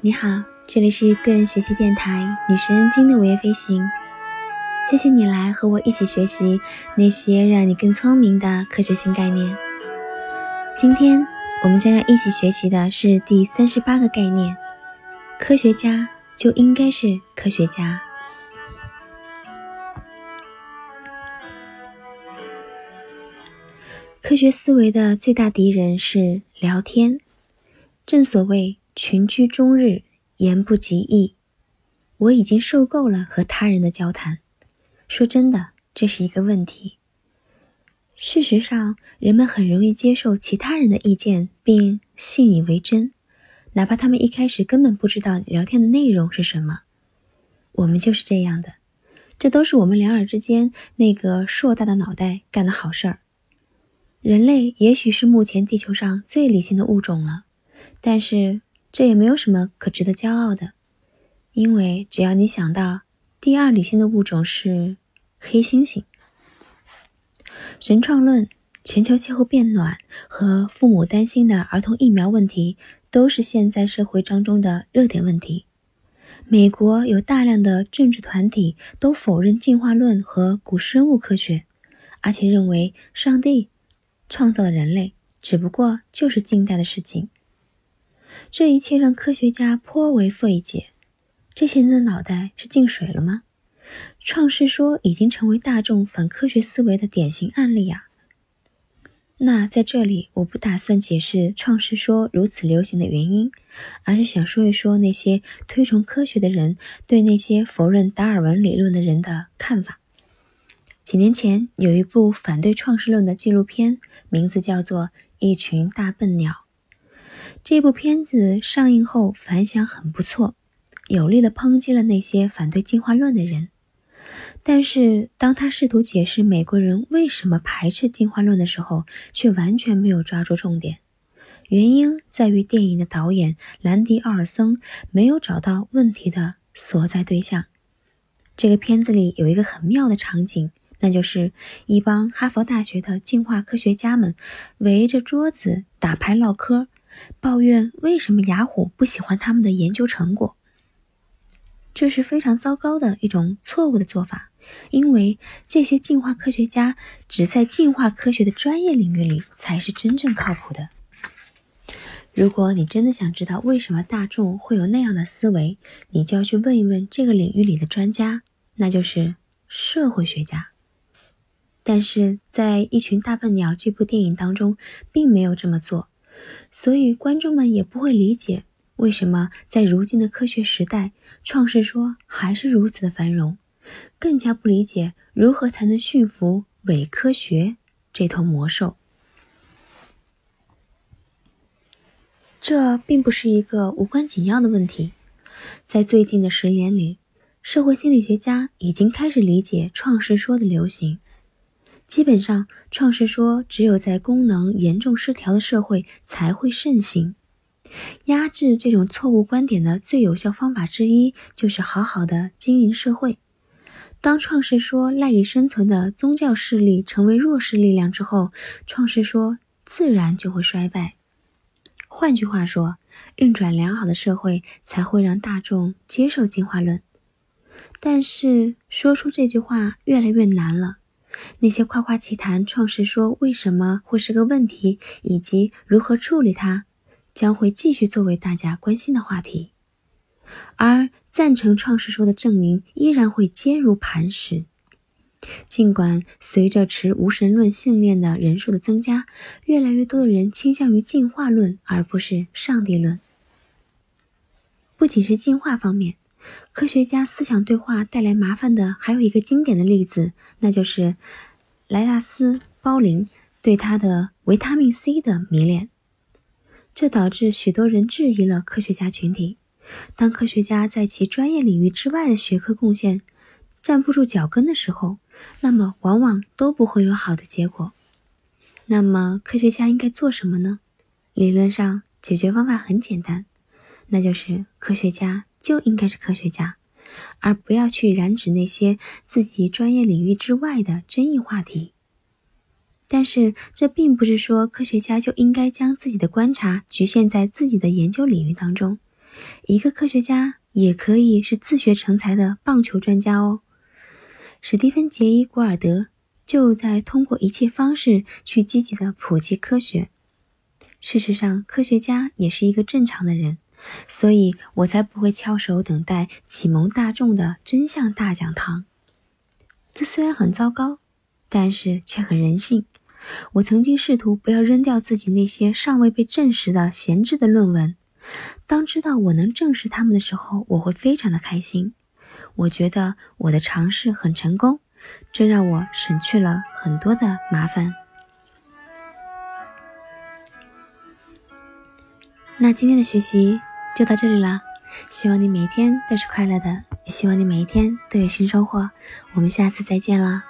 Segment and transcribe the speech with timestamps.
[0.00, 0.28] 你好，
[0.64, 3.84] 这里是个人学习电台女神经的午夜飞行。
[4.88, 6.60] 谢谢你来和我一起学习
[6.96, 9.56] 那些让你更聪明的科学新概念。
[10.76, 11.26] 今天
[11.64, 14.56] 我们将要一起学习的是第三十八个概念：
[15.36, 18.00] 科学家就应该是科学家。
[24.22, 27.18] 科学思维的最大敌人是聊天。
[28.06, 30.02] 正所谓群居终日，
[30.38, 31.36] 言不及义。
[32.16, 34.40] 我已经受够了和他人的交谈。
[35.06, 36.98] 说真的，这是一个问题。
[38.16, 43.12] 事实上，人们很容易接受其他人的意见，并信以为真，
[43.74, 46.80] 哪怕他们一开始根本不知道聊天的内容是什么。
[47.70, 48.74] 我们就是这样的，
[49.38, 53.20] 这都是我们两耳之间那个硕大的脑袋干的好事儿。
[54.20, 57.44] 人类也许是目前地球上最理性的物种了。
[58.00, 60.72] 但是这也没有什么可值得骄傲的，
[61.52, 63.02] 因为只要你想到
[63.40, 64.96] 第二理性的物种是
[65.38, 66.04] 黑猩猩，
[67.78, 68.48] 神创论、
[68.82, 72.76] 全球气候变暖和父母担心的儿童疫苗问题，
[73.10, 75.66] 都是现在社会当中的热点问题。
[76.46, 81.64] 美国有大量的政治团体都否认进化论和古生物科学，
[82.22, 83.68] 而且认为上帝
[84.30, 87.28] 创造了人类，只不过就是近代的事情。
[88.50, 90.88] 这一切让科学家颇为费解。
[91.54, 93.42] 这些人的脑袋是进水了吗？
[94.20, 98.04] 创世说已经成为大众反科学思维的典型案例啊！
[99.38, 103.50] 那在这里，我不打算解释创世说如此流行的原因，
[104.04, 110.00] 而是想说一说那些推崇科学的人对那些否认达尔文理论的人的看法。
[111.02, 115.04] 几年前有一部反对创世论的纪录片，名字叫做
[115.38, 116.52] 《一群大笨鸟》。
[117.70, 120.54] 这部片子上映后反响很不错，
[121.08, 123.68] 有力的抨击了那些反对进化论的人。
[124.62, 129.04] 但是，当他试图解释美国人为什么排斥进化论的时候，
[129.34, 131.00] 却完全没有抓住重点。
[131.68, 137.66] 原因在于电影的导演兰迪·奥尔森没有找到问题的所在对象。
[138.56, 140.70] 这个片子里有一个很妙的场景，
[141.00, 141.52] 那就是
[141.84, 144.34] 一帮哈佛大学的进化科学家们
[144.78, 146.88] 围着桌子打牌唠嗑。
[147.40, 150.56] 抱怨为什么雅虎不喜欢他们的研究成果？
[151.94, 154.50] 这是非常糟糕的一种错误的做法，
[154.90, 156.96] 因为这些进化科学家
[157.28, 160.90] 只在进化科学的专业领域里才是真正靠谱的。
[162.32, 165.76] 如果你真的想知道为什么大众会有那样的思维，
[166.10, 168.42] 你就要去问一问这个领域里的专家，
[168.76, 169.34] 那就是
[169.66, 170.68] 社会学家。
[171.82, 174.76] 但是在《一群大笨鸟》这部电影当中，
[175.10, 176.08] 并没有这么做。
[176.70, 178.64] 所以，观众们也不会理解
[178.96, 181.12] 为什么在如今的科学时代，
[181.42, 183.58] 创世说还是如此的繁荣，
[184.18, 187.76] 更加不理解如何才能驯服伪科学
[188.12, 188.96] 这头魔兽。
[192.60, 195.12] 这并不是一个无关紧要的问题。
[195.86, 197.18] 在最近的十年里，
[197.62, 201.20] 社会心理学家已经开始理解创世说的流行。
[202.08, 207.34] 基本上，创世说只有在功能严重失调的社会才会盛行。
[208.24, 213.38] 压制这种错误观点的最有效方法之一，就是好好的经营社会。
[214.22, 218.52] 当创世说赖以生存的宗教势力成为弱势力量之后，
[218.86, 221.14] 创世说自然就会衰败。
[222.08, 222.96] 换句话说，
[223.36, 227.02] 运转良好的社会才会让大众接受进化论。
[228.00, 230.96] 但是，说出这句话越来越难了。
[231.60, 236.84] 那些夸夸其谈创世说为什么会是个问题，以及如何处理它，
[237.34, 239.70] 将会继续作为大家关心的话题。
[240.76, 244.64] 而赞成创世说的证明依然会坚如磐石。
[245.68, 249.26] 尽管随着持无神论信念的人数的增加，
[249.66, 253.20] 越来越多的人倾向于进化论而不是上帝论。
[254.96, 256.17] 不仅是进化方面。
[256.72, 261.16] 科学家思想对话带来麻烦的还有一个经典的例子，那就是
[261.88, 263.28] 莱纳斯·鲍林
[263.60, 265.88] 对他的维他命 C 的迷恋，
[266.94, 269.56] 这导致许多人质疑了科学家群体。
[270.14, 273.22] 当科学家在其专业领域之外的学科贡献
[273.82, 275.18] 站不住脚跟的时候，
[275.60, 277.92] 那么往往都不会有好的结果。
[278.86, 280.80] 那么科学家应该做什么呢？
[281.34, 283.46] 理论上，解决方法很简单，
[284.08, 285.44] 那就是科学家。
[285.68, 286.78] 就应该是科学家，
[287.40, 291.92] 而不要去染指那些自己专业领域之外的争议话题。
[293.06, 298.98] 但是，这并不是说科学家就应该将自己的观察局限在自己的研究领域当中，
[299.66, 303.60] 一个科学家也可以是自学成才的棒球专家哦。
[304.62, 306.06] 史蒂芬·杰伊·古尔德
[306.46, 310.08] 就在通过一切方式去积极的普及科学。
[311.02, 313.58] 事实上，科学家也是一个正常的人，
[314.06, 318.84] 所以我才不会翘首等待启蒙大众的真相大讲堂。
[319.92, 320.98] 这虽然很糟糕，
[321.48, 322.84] 但是却很人性。
[323.54, 327.96] 我曾经试图不要扔掉自己那些尚未被证实的闲置的论文。
[328.66, 331.94] 当知道我能证实他们的时候，我会非常的开心。
[332.54, 334.80] 我觉得我的尝试很成功，
[335.32, 337.92] 这让我省去了很多的麻烦。
[342.58, 343.60] 那今天的学习
[343.98, 344.60] 就到这里了，
[345.10, 348.88] 希望你每一天都是快乐的，也希望你每一天都有新收获。
[349.34, 350.44] 我们下次再见了。